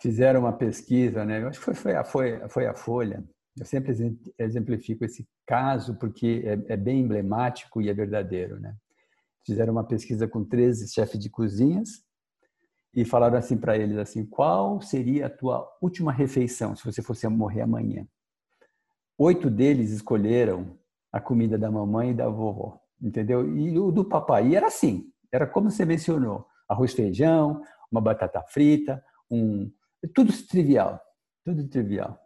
fizeram 0.00 0.40
uma 0.40 0.52
pesquisa, 0.52 1.24
né? 1.24 1.42
Eu 1.42 1.48
acho 1.48 1.58
que 1.58 1.64
foi, 1.64 1.74
foi, 1.74 1.96
a, 1.96 2.04
foi, 2.04 2.48
foi 2.48 2.66
a 2.66 2.74
Folha. 2.74 3.24
Eu 3.60 3.66
sempre 3.66 3.92
exemplifico 4.38 5.04
esse 5.04 5.28
caso 5.46 5.94
porque 5.96 6.42
é, 6.46 6.72
é 6.72 6.76
bem 6.78 7.00
emblemático 7.00 7.82
e 7.82 7.90
é 7.90 7.92
verdadeiro, 7.92 8.58
né? 8.58 8.74
Fizeram 9.44 9.74
uma 9.74 9.84
pesquisa 9.84 10.26
com 10.26 10.42
13 10.42 10.88
chefes 10.88 11.20
de 11.20 11.28
cozinhas 11.28 12.02
e 12.94 13.04
falaram 13.04 13.36
assim 13.36 13.58
para 13.58 13.76
eles 13.76 13.98
assim: 13.98 14.24
qual 14.24 14.80
seria 14.80 15.26
a 15.26 15.30
tua 15.30 15.70
última 15.82 16.10
refeição 16.10 16.74
se 16.74 16.82
você 16.82 17.02
fosse 17.02 17.28
morrer 17.28 17.60
amanhã? 17.60 18.06
Oito 19.18 19.50
deles 19.50 19.90
escolheram 19.90 20.78
a 21.12 21.20
comida 21.20 21.58
da 21.58 21.70
mamãe 21.70 22.12
e 22.12 22.14
da 22.14 22.30
vovó, 22.30 22.80
entendeu? 22.98 23.54
E 23.58 23.78
o 23.78 23.92
do 23.92 24.06
papai 24.06 24.54
era 24.54 24.68
assim: 24.68 25.12
era 25.30 25.46
como 25.46 25.70
você 25.70 25.84
mencionou: 25.84 26.46
arroz, 26.66 26.94
feijão, 26.94 27.62
uma 27.92 28.00
batata 28.00 28.42
frita, 28.48 29.04
um 29.30 29.70
tudo 30.14 30.32
trivial, 30.48 30.98
tudo 31.44 31.68
trivial. 31.68 32.18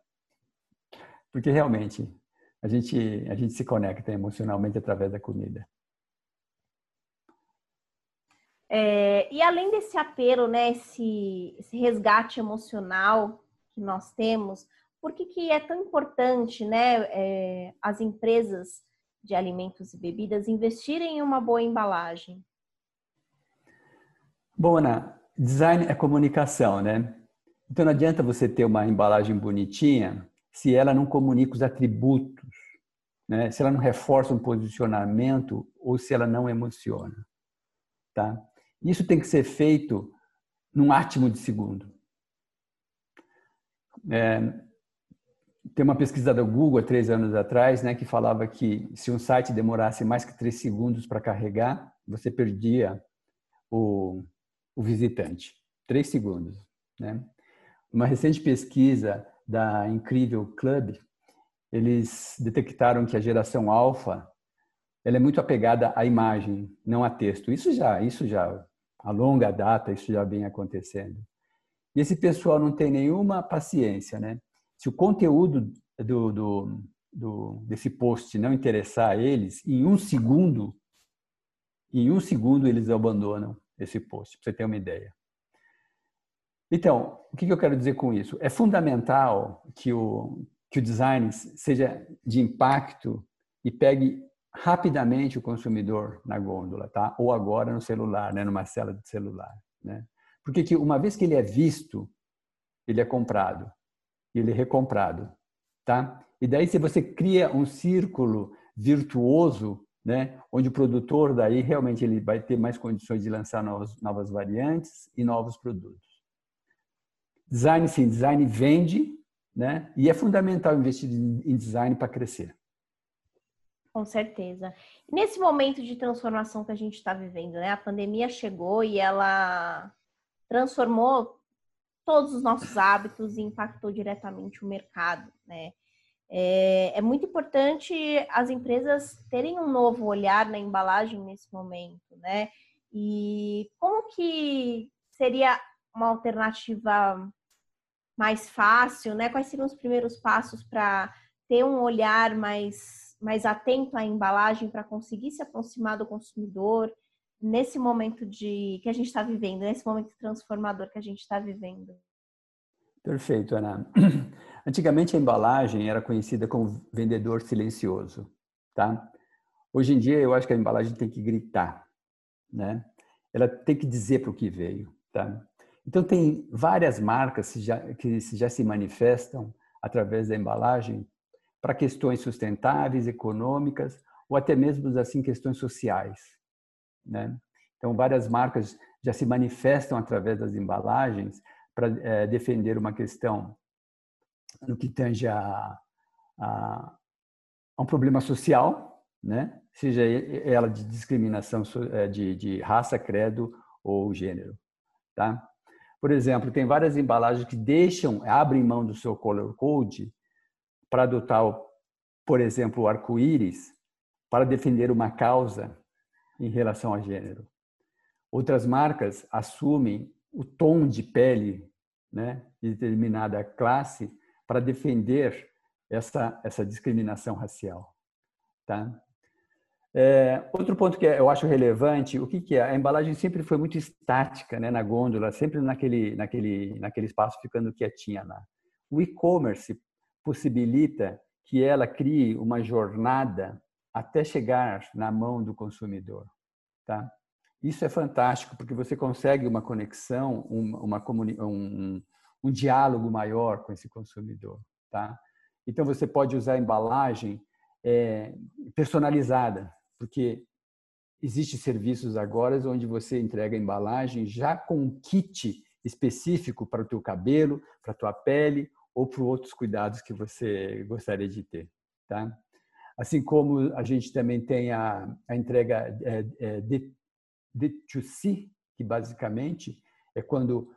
Porque 1.35 1.50
realmente 1.50 2.09
a 2.62 2.69
gente 2.69 2.97
a 3.29 3.35
gente 3.35 3.55
se 3.55 3.64
conecta 3.64 4.12
emocionalmente 4.12 4.79
através 4.79 5.11
da 5.11 5.19
comida. 5.19 5.69
É, 8.71 9.29
e 9.35 9.43
além 9.43 9.69
desse 9.73 9.99
apelo, 9.99 10.47
né, 10.47 10.71
esse, 10.71 11.57
esse 11.59 11.76
resgate 11.76 12.38
emocional 12.38 13.45
que 13.75 13.81
nós 13.81 14.12
temos, 14.12 14.69
por 15.00 15.12
que, 15.12 15.26
que 15.26 15.50
é 15.50 15.59
tão 15.59 15.83
importante, 15.83 16.64
né, 16.64 17.03
é, 17.11 17.75
as 17.83 18.00
empresas 18.00 18.85
de 19.23 19.35
alimentos 19.35 19.93
e 19.93 19.99
bebidas 19.99 20.47
investirem 20.47 21.19
em 21.19 21.23
uma 21.23 21.41
boa 21.41 21.61
embalagem? 21.61 22.45
Bom, 24.57 24.76
Ana, 24.76 25.21
design 25.37 25.85
é 25.87 25.95
comunicação, 25.97 26.81
né? 26.81 27.12
Então 27.69 27.85
não 27.85 27.91
adianta 27.91 28.23
você 28.23 28.49
ter 28.49 28.64
uma 28.64 28.87
embalagem 28.87 29.37
bonitinha 29.37 30.31
se 30.54 30.73
ela 30.75 30.94
não 30.94 31.04
comunica 31.04 31.54
os 31.54 31.62
atributos, 31.62 32.49
né? 33.28 33.50
se 33.50 33.61
ela 33.61 33.73
não 33.73 33.80
reforça 33.80 34.32
um 34.32 34.38
posicionamento 34.38 35.68
ou 35.80 35.99
se 35.99 36.14
ela 36.14 36.26
não 36.26 36.49
emociona. 36.49 37.26
Tá? 38.14 38.40
Isso 38.80 39.04
tem 39.04 39.18
que 39.18 39.26
ser 39.26 39.42
feito 39.42 40.12
num 40.73 40.92
átimo 40.92 41.28
de 41.28 41.38
segundo. 41.38 41.92
É, 44.08 44.40
tem 45.75 45.82
uma 45.82 45.96
pesquisa 45.96 46.32
do 46.32 46.46
Google 46.46 46.78
há 46.78 46.82
três 46.82 47.11
anos 47.11 47.34
atrás 47.34 47.82
né, 47.82 47.94
que 47.94 48.04
falava 48.04 48.46
que 48.46 48.88
se 48.94 49.11
um 49.11 49.18
site 49.18 49.52
demorasse 49.52 50.04
mais 50.04 50.25
que 50.25 50.38
três 50.38 50.61
segundos 50.61 51.04
para 51.04 51.20
carregar, 51.20 51.92
você 52.06 52.30
perdia 52.30 53.02
o, 53.68 54.25
o 54.76 54.82
visitante. 54.82 55.54
Três 55.84 56.08
segundos. 56.11 56.56
Né? 57.00 57.20
Uma 57.92 58.06
recente 58.06 58.40
pesquisa 58.40 59.26
da 59.46 59.88
Incrível 59.88 60.46
Club, 60.56 60.96
eles 61.72 62.36
detectaram 62.38 63.04
que 63.04 63.16
a 63.16 63.20
geração 63.20 63.70
alfa 63.70 64.26
ela 65.04 65.18
é 65.18 65.20
muito 65.20 65.38
apegada 65.40 65.92
à 65.94 66.04
imagem, 66.04 66.74
não 66.84 67.04
a 67.04 67.10
texto. 67.10 67.52
Isso 67.52 67.72
já, 67.72 68.00
isso 68.00 68.26
já 68.26 68.64
a 69.00 69.10
longa 69.10 69.50
data, 69.50 69.92
isso 69.92 70.10
já 70.10 70.24
vem 70.24 70.46
acontecendo. 70.46 71.22
E 71.94 72.00
esse 72.00 72.16
pessoal 72.16 72.58
não 72.58 72.72
tem 72.72 72.90
nenhuma 72.90 73.42
paciência, 73.42 74.18
né? 74.18 74.40
Se 74.78 74.88
o 74.88 74.92
conteúdo 74.92 75.72
do, 75.98 76.32
do, 76.32 76.82
do, 77.12 77.64
desse 77.66 77.90
post 77.90 78.38
não 78.38 78.52
interessar 78.52 79.10
a 79.10 79.16
eles, 79.16 79.64
em 79.66 79.84
um 79.84 79.98
segundo, 79.98 80.74
em 81.92 82.10
um 82.10 82.18
segundo 82.18 82.66
eles 82.66 82.88
abandonam 82.88 83.56
esse 83.78 84.00
post, 84.00 84.38
para 84.38 84.50
você 84.50 84.56
ter 84.56 84.64
uma 84.64 84.76
ideia. 84.76 85.12
Então, 86.71 87.21
o 87.33 87.37
que 87.37 87.49
eu 87.49 87.59
quero 87.59 87.76
dizer 87.76 87.94
com 87.94 88.12
isso? 88.12 88.37
É 88.40 88.49
fundamental 88.49 89.62
que 89.75 89.92
o, 89.92 90.44
que 90.71 90.78
o 90.78 90.83
design 90.83 91.30
seja 91.33 92.06
de 92.25 92.40
impacto 92.40 93.25
e 93.64 93.71
pegue 93.71 94.23
rapidamente 94.54 95.38
o 95.38 95.42
consumidor 95.42 96.21
na 96.25 96.38
gôndola, 96.38 96.88
tá? 96.88 97.14
Ou 97.18 97.33
agora 97.33 97.73
no 97.73 97.80
celular, 97.80 98.33
né? 98.33 98.44
Numa 98.44 98.64
cela 98.64 98.94
de 98.94 99.06
celular, 99.09 99.52
né? 99.83 100.04
Porque 100.44 100.62
que 100.62 100.76
uma 100.76 100.99
vez 100.99 101.16
que 101.16 101.25
ele 101.25 101.35
é 101.35 101.42
visto, 101.42 102.09
ele 102.87 103.00
é 103.00 103.04
comprado, 103.04 103.71
ele 104.35 104.50
é 104.50 104.54
recomprado, 104.54 105.33
tá? 105.85 106.25
E 106.40 106.47
daí 106.47 106.66
se 106.66 106.78
você 106.78 107.00
cria 107.02 107.50
um 107.54 107.64
círculo 107.64 108.52
virtuoso, 108.76 109.85
né, 110.04 110.38
onde 110.52 110.68
o 110.68 110.73
produtor 110.73 111.35
daí 111.35 111.62
realmente 111.62 112.04
ele 112.04 112.21
vai 112.21 112.40
ter 112.40 112.59
mais 112.59 112.76
condições 112.76 113.23
de 113.23 113.30
lançar 113.30 113.62
novas, 113.62 113.99
novas 114.02 114.30
variantes 114.30 115.09
e 115.16 115.25
novos 115.25 115.56
produtos. 115.56 116.13
Design 117.46 117.88
sim, 117.88 118.08
design 118.08 118.44
vende, 118.44 119.18
né? 119.54 119.92
E 119.96 120.10
é 120.10 120.14
fundamental 120.14 120.76
investir 120.76 121.10
em 121.10 121.56
design 121.56 121.94
para 121.94 122.08
crescer. 122.08 122.56
Com 123.92 124.04
certeza. 124.04 124.74
Nesse 125.10 125.38
momento 125.38 125.80
de 125.80 125.94
transformação 125.94 126.64
que 126.64 126.72
a 126.72 126.74
gente 126.74 126.94
está 126.94 127.14
vivendo, 127.14 127.52
né? 127.52 127.70
A 127.70 127.76
pandemia 127.76 128.28
chegou 128.28 128.82
e 128.82 128.98
ela 128.98 129.92
transformou 130.48 131.38
todos 132.04 132.34
os 132.34 132.42
nossos 132.42 132.76
hábitos 132.76 133.36
e 133.36 133.42
impactou 133.42 133.92
diretamente 133.92 134.64
o 134.64 134.68
mercado, 134.68 135.32
né? 135.46 135.72
É, 136.28 136.98
é, 136.98 137.00
muito 137.00 137.26
importante 137.26 137.94
as 138.30 138.50
empresas 138.50 139.22
terem 139.30 139.60
um 139.60 139.68
novo 139.68 140.06
olhar 140.06 140.50
na 140.50 140.58
embalagem 140.58 141.20
nesse 141.20 141.52
momento, 141.52 142.16
né? 142.16 142.50
E 142.92 143.70
como 143.78 144.08
que 144.08 144.90
seria 145.10 145.60
uma 145.94 146.08
alternativa 146.08 147.30
mais 148.16 148.48
fácil, 148.50 149.14
né? 149.14 149.28
Quais 149.28 149.46
seriam 149.48 149.66
os 149.66 149.74
primeiros 149.74 150.16
passos 150.16 150.62
para 150.64 151.12
ter 151.48 151.64
um 151.64 151.80
olhar 151.80 152.36
mais 152.36 153.04
mais 153.20 153.46
atento 153.46 153.96
à 153.96 154.04
embalagem 154.04 154.68
para 154.68 154.84
conseguir 154.84 155.30
se 155.30 155.42
aproximar 155.42 155.96
do 155.96 156.04
consumidor 156.04 156.92
nesse 157.40 157.78
momento 157.78 158.26
de 158.26 158.80
que 158.82 158.88
a 158.88 158.92
gente 158.92 159.06
está 159.06 159.22
vivendo, 159.22 159.60
nesse 159.60 159.86
momento 159.86 160.10
transformador 160.18 160.90
que 160.90 160.98
a 160.98 161.02
gente 161.02 161.20
está 161.20 161.40
vivendo. 161.40 161.96
Perfeito, 163.02 163.54
Ana. 163.56 163.86
Antigamente 164.66 165.16
a 165.16 165.18
embalagem 165.18 165.88
era 165.88 166.02
conhecida 166.02 166.46
como 166.46 166.86
vendedor 166.92 167.40
silencioso, 167.42 168.30
tá? 168.74 169.10
Hoje 169.72 169.94
em 169.94 169.98
dia 169.98 170.18
eu 170.18 170.34
acho 170.34 170.46
que 170.46 170.52
a 170.52 170.56
embalagem 170.56 170.94
tem 170.94 171.08
que 171.08 171.22
gritar, 171.22 171.86
né? 172.52 172.84
Ela 173.32 173.48
tem 173.48 173.76
que 173.76 173.86
dizer 173.86 174.20
para 174.20 174.30
o 174.30 174.34
que 174.34 174.48
veio, 174.48 174.94
tá? 175.12 175.42
Então 175.87 176.03
tem 176.03 176.49
várias 176.50 176.99
marcas 176.99 177.53
que 177.99 178.19
já, 178.37 178.49
se 178.49 178.64
manifestam 178.64 179.53
através 179.83 180.29
da 180.29 180.37
embalagem 180.37 181.07
para 181.61 181.75
questões 181.75 182.21
sustentáveis, 182.21 183.07
econômicas 183.07 184.03
ou 184.29 184.37
até 184.37 184.57
mesmo 184.57 184.99
assim 184.99 185.23
questões 185.23 185.59
sociais, 185.59 186.21
né? 187.05 187.37
Então 187.76 187.95
várias 187.95 188.29
marcas 188.29 188.79
já 189.03 189.12
se 189.12 189.26
manifestam 189.26 189.99
através 189.99 190.38
das 190.38 190.55
embalagens 190.55 191.43
para 191.75 191.88
é, 192.03 192.26
defender 192.26 192.79
uma 192.79 192.93
questão 192.93 193.57
no 194.66 194.77
que 194.77 194.88
tange 194.88 195.29
a, 195.29 195.79
a, 196.38 196.97
a 197.77 197.83
um 197.83 197.85
problema 197.85 198.20
social, 198.20 199.05
né? 199.23 199.61
Seja 199.73 200.03
ela 200.03 200.68
de 200.68 200.85
discriminação 200.85 201.62
é, 201.92 202.07
de, 202.07 202.35
de 202.35 202.61
raça, 202.62 202.99
credo 202.99 203.53
ou 203.83 204.14
gênero, 204.14 204.57
tá? 205.14 205.47
Por 206.05 206.11
exemplo, 206.11 206.51
tem 206.51 206.67
várias 206.67 206.99
embalagens 206.99 207.49
que 207.49 207.57
deixam, 207.57 208.23
abrem 208.27 208.62
mão 208.62 208.85
do 208.85 208.95
seu 208.95 209.17
color 209.17 209.57
code 209.57 210.12
para 210.90 211.05
adotar, 211.05 211.59
por 212.27 212.43
exemplo, 212.43 212.83
o 212.83 212.87
arco-íris 212.88 213.73
para 214.29 214.45
defender 214.45 214.90
uma 214.90 215.11
causa 215.11 215.75
em 216.38 216.51
relação 216.51 216.93
a 216.93 217.01
gênero. 217.01 217.49
Outras 218.31 218.67
marcas 218.67 219.27
assumem 219.31 220.14
o 220.31 220.45
tom 220.45 220.87
de 220.87 221.03
pele 221.03 221.73
né, 222.12 222.45
de 222.62 222.75
determinada 222.75 223.43
classe 223.43 224.12
para 224.47 224.61
defender 224.61 225.49
essa, 225.88 226.38
essa 226.45 226.67
discriminação 226.67 227.35
racial. 227.35 227.97
Tá? 228.67 228.93
É, 229.96 230.50
outro 230.52 230.74
ponto 230.74 230.98
que 230.98 231.07
eu 231.07 231.30
acho 231.30 231.46
relevante, 231.46 232.18
o 232.18 232.26
que, 232.26 232.40
que, 232.40 232.57
é? 232.57 232.62
A 232.62 232.74
embalagem 232.74 233.14
sempre 233.14 233.44
foi 233.44 233.57
muito 233.57 233.78
estática 233.78 234.59
né, 234.59 234.68
na 234.68 234.83
gôndola, 234.83 235.30
sempre 235.30 235.61
naquele, 235.61 236.16
naquele, 236.16 236.76
naquele 236.80 237.07
espaço 237.07 237.38
ficando 237.40 237.72
quietinha 237.72 238.24
lá. 238.24 238.42
O 238.90 239.00
e-commerce 239.00 239.80
possibilita 240.24 241.20
que 241.44 241.62
ela 241.62 241.87
crie 241.87 242.37
uma 242.37 242.61
jornada 242.61 243.62
até 243.92 244.24
chegar 244.24 244.88
na 244.94 245.12
mão 245.12 245.42
do 245.42 245.54
consumidor, 245.54 246.26
tá? 246.85 247.09
Isso 247.62 247.85
é 247.85 247.88
fantástico 247.88 248.57
porque 248.57 248.74
você 248.74 248.96
consegue 248.96 249.46
uma 249.46 249.62
conexão, 249.62 250.40
uma, 250.50 250.98
uma 250.98 251.04
um, 251.46 252.02
um 252.42 252.50
diálogo 252.50 253.11
maior 253.11 253.62
com 253.62 253.72
esse 253.72 253.88
consumidor, 253.88 254.61
tá? 254.90 255.16
Então 255.66 255.85
você 255.85 256.07
pode 256.07 256.37
usar 256.37 256.54
a 256.54 256.59
embalagem 256.59 257.40
é, 257.85 258.35
personalizada, 258.74 259.72
porque 260.05 260.45
existe 261.23 261.57
serviços 261.57 262.14
agora 262.14 262.57
onde 262.69 262.85
você 262.85 263.19
entrega 263.19 263.57
a 263.57 263.59
embalagem 263.59 264.27
já 264.27 264.55
com 264.55 264.79
um 264.79 265.01
kit 265.01 265.64
específico 265.83 266.67
para 266.67 266.83
o 266.83 266.85
teu 266.85 267.01
cabelo, 267.01 267.62
para 267.83 267.93
a 267.93 267.95
tua 267.95 268.12
pele 268.12 268.71
ou 268.95 269.07
para 269.07 269.23
outros 269.23 269.55
cuidados 269.55 270.03
que 270.03 270.12
você 270.12 270.85
gostaria 270.85 271.27
de 271.27 271.43
ter, 271.43 271.71
tá? 272.07 272.31
Assim 272.99 273.23
como 273.23 273.75
a 273.75 273.83
gente 273.83 274.12
também 274.12 274.45
tem 274.45 274.73
a, 274.73 275.11
a 275.27 275.35
entrega 275.35 275.99
é, 276.05 276.27
é, 276.38 276.61
de, 276.61 276.93
de 277.55 277.71
to 277.90 278.03
see, 278.03 278.53
que 278.77 278.85
basicamente 278.85 279.83
é 280.14 280.21
quando 280.21 280.71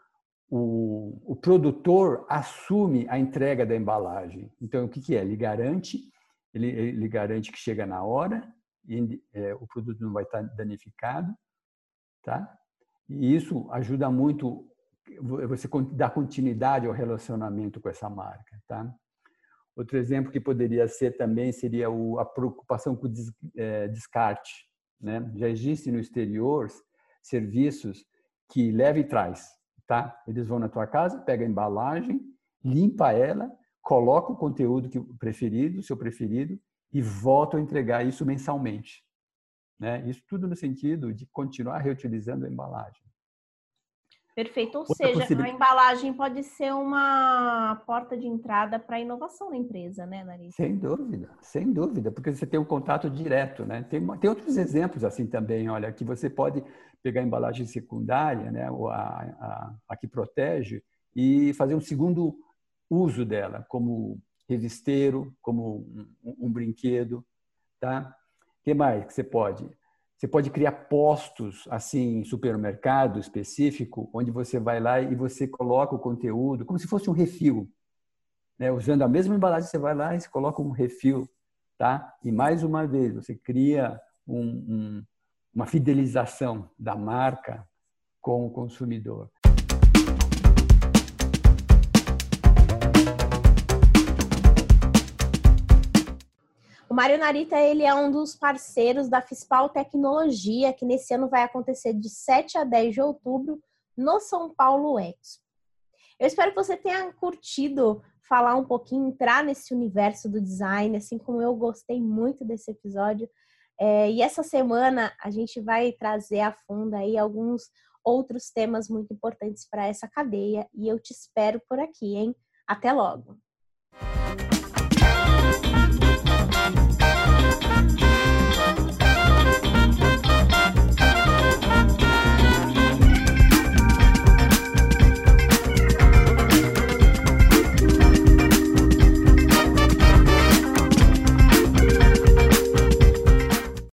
o, 0.50 1.22
o, 1.26 1.36
produtor 1.36 2.26
assume 2.30 3.06
a 3.10 3.20
entrega 3.20 3.66
da 3.66 3.76
embalagem. 3.76 4.50
Então, 4.62 4.86
o 4.86 4.90
que, 4.90 5.02
que 5.02 5.16
é? 5.16 5.22
Ele 5.22 5.36
garante, 5.36 6.10
ele, 6.54 6.68
ele, 6.68 7.08
garante 7.08 7.52
que 7.52 7.60
chega 7.60 7.86
na 7.86 8.02
hora 8.04 8.52
e 8.88 9.22
é, 9.34 9.54
o 9.56 9.68
produto 9.68 10.02
não 10.02 10.14
vai 10.14 10.24
estar 10.24 10.42
danificado, 10.42 11.34
tá? 12.24 12.58
E 13.10 13.36
isso 13.36 13.70
ajuda 13.72 14.10
muito 14.10 14.66
você 15.22 15.70
dá 15.94 16.10
continuidade 16.10 16.86
ao 16.86 16.94
relacionamento 16.94 17.80
com 17.80 17.90
essa 17.90 18.10
marca, 18.10 18.62
tá? 18.68 18.94
Outro 19.76 19.98
exemplo 19.98 20.32
que 20.32 20.40
poderia 20.40 20.88
ser 20.88 21.16
também 21.18 21.52
seria 21.52 21.88
a 21.88 22.26
preocupação 22.26 22.96
com 22.96 23.08
o 23.08 23.14
é, 23.56 23.88
descarte, 23.88 24.68
né? 25.00 25.32
Já 25.36 25.48
existe 25.48 25.92
no 25.92 26.00
exterior 26.00 26.68
serviços 27.22 28.06
que 28.50 28.72
leva 28.72 29.00
e 29.00 29.04
traz, 29.04 29.48
tá? 29.86 30.18
Eles 30.28 30.48
vão 30.48 30.60
na 30.60 30.70
tua 30.70 30.88
casa, 30.88 31.20
pega 31.22 31.46
a 31.46 31.48
embalagem, 31.48 32.20
limpa 32.64 33.14
ela, 33.14 33.52
coloca 33.82 34.32
o 34.32 34.38
conteúdo 34.38 34.90
que 34.90 35.00
preferido, 35.18 35.84
seu 35.84 35.96
preferido 35.96 36.60
e 36.94 37.02
volta 37.02 37.58
a 37.58 37.62
entregar 37.62 38.06
isso 38.06 38.26
mensalmente, 38.26 39.04
né? 39.80 40.04
Isso 40.08 40.22
tudo 40.28 40.48
no 40.48 40.56
sentido 40.56 41.14
de 41.14 41.26
continuar 41.28 41.80
reutilizando 41.80 42.46
a 42.46 42.50
embalagem. 42.50 43.08
Perfeito. 44.38 44.76
Ou 44.76 44.82
Outra 44.82 44.96
seja, 44.96 45.20
possibilidade... 45.22 45.50
a 45.50 45.56
embalagem 45.56 46.14
pode 46.14 46.44
ser 46.44 46.72
uma 46.72 47.76
porta 47.88 48.16
de 48.16 48.28
entrada 48.28 48.78
para 48.78 48.98
a 48.98 49.00
inovação 49.00 49.50
da 49.50 49.58
empresa, 49.58 50.06
né, 50.06 50.24
Narissa? 50.24 50.58
Sem 50.58 50.78
dúvida, 50.78 51.30
sem 51.42 51.74
dúvida, 51.74 52.12
porque 52.12 52.32
você 52.32 52.46
tem 52.46 52.60
um 52.60 52.66
contato 52.66 53.10
direto, 53.10 53.66
né? 53.66 53.82
Tem, 53.90 54.06
tem 54.20 54.30
outros 54.30 54.56
exemplos 54.56 55.04
assim 55.04 55.26
também, 55.26 55.68
olha, 55.70 55.92
que 55.92 56.04
você 56.04 56.30
pode 56.30 56.64
pegar 57.02 57.22
a 57.22 57.24
embalagem 57.24 57.66
secundária, 57.66 58.52
né, 58.52 58.70
ou 58.70 58.90
a, 58.90 58.98
a, 58.98 59.76
a 59.90 59.98
que 59.98 60.08
protege, 60.08 60.84
e 61.16 61.52
fazer 61.56 61.74
um 61.74 61.82
segundo 61.82 62.38
uso 62.90 63.26
dela, 63.26 63.66
como 63.68 64.20
revisteiro, 64.48 65.36
como 65.42 66.08
um, 66.24 66.48
um 66.48 66.52
brinquedo, 66.52 67.26
tá? 67.80 68.16
Que 68.64 68.74
mais 68.74 69.06
que 69.06 69.14
você 69.14 69.24
pode? 69.24 69.70
Você 70.18 70.28
pode 70.28 70.50
criar 70.50 70.72
postos 70.72 71.68
assim 71.70 72.18
em 72.20 72.24
supermercado 72.24 73.20
específico, 73.20 74.10
onde 74.12 74.32
você 74.32 74.60
vai 74.60 74.80
lá 74.80 75.00
e 75.00 75.14
você 75.14 75.48
coloca 75.48 75.94
o 75.94 76.00
conteúdo 76.00 76.66
como 76.66 76.80
se 76.80 76.88
fosse 76.88 77.10
um 77.10 77.14
refil. 77.14 77.70
né? 78.58 78.72
usando 78.72 79.04
a 79.04 79.08
mesma 79.08 79.36
embalagem, 79.36 79.70
você 79.70 79.78
vai 79.78 79.94
lá 79.94 80.16
e 80.16 80.30
coloca 80.30 80.62
um 80.62 80.72
refil, 80.72 81.30
tá? 81.78 82.16
E 82.24 82.32
mais 82.32 82.64
uma 82.64 82.88
vez, 82.88 83.14
você 83.14 83.36
cria 83.36 84.00
um, 84.28 84.42
um, 84.42 85.06
uma 85.54 85.68
fidelização 85.68 86.68
da 86.80 86.96
marca 86.96 87.68
com 88.20 88.48
o 88.48 88.50
consumidor. 88.50 89.30
Mário 96.98 97.20
Narita 97.20 97.60
ele 97.60 97.84
é 97.84 97.94
um 97.94 98.10
dos 98.10 98.36
parceiros 98.36 99.08
da 99.08 99.22
Fispal 99.22 99.70
Tecnologia, 99.70 100.74
que 100.74 100.84
nesse 100.84 101.14
ano 101.14 101.30
vai 101.30 101.44
acontecer 101.44 101.94
de 101.94 102.10
7 102.10 102.58
a 102.58 102.64
10 102.64 102.96
de 102.96 103.00
outubro 103.00 103.62
no 103.96 104.20
São 104.20 104.52
Paulo 104.52 104.98
Expo. 104.98 105.46
Eu 106.20 106.26
espero 106.26 106.50
que 106.50 106.56
você 106.56 106.76
tenha 106.76 107.14
curtido 107.14 108.02
falar 108.28 108.56
um 108.56 108.66
pouquinho, 108.66 109.10
entrar 109.10 109.44
nesse 109.44 109.76
universo 109.76 110.28
do 110.28 110.42
design, 110.42 110.98
assim 110.98 111.20
como 111.20 111.40
eu 111.40 111.56
gostei 111.56 112.02
muito 112.02 112.44
desse 112.44 112.72
episódio. 112.72 113.30
É, 113.80 114.10
e 114.10 114.24
essa 114.24 114.42
semana 114.42 115.14
a 115.24 115.30
gente 115.30 115.62
vai 115.62 115.92
trazer 115.92 116.40
a 116.40 116.52
fundo 116.52 116.96
aí 116.96 117.16
alguns 117.16 117.70
outros 118.04 118.50
temas 118.50 118.90
muito 118.90 119.14
importantes 119.14 119.68
para 119.70 119.86
essa 119.86 120.08
cadeia 120.08 120.68
e 120.74 120.88
eu 120.88 121.00
te 121.00 121.12
espero 121.12 121.62
por 121.70 121.80
aqui, 121.80 122.16
hein? 122.16 122.36
Até 122.68 122.92
logo! 122.92 123.38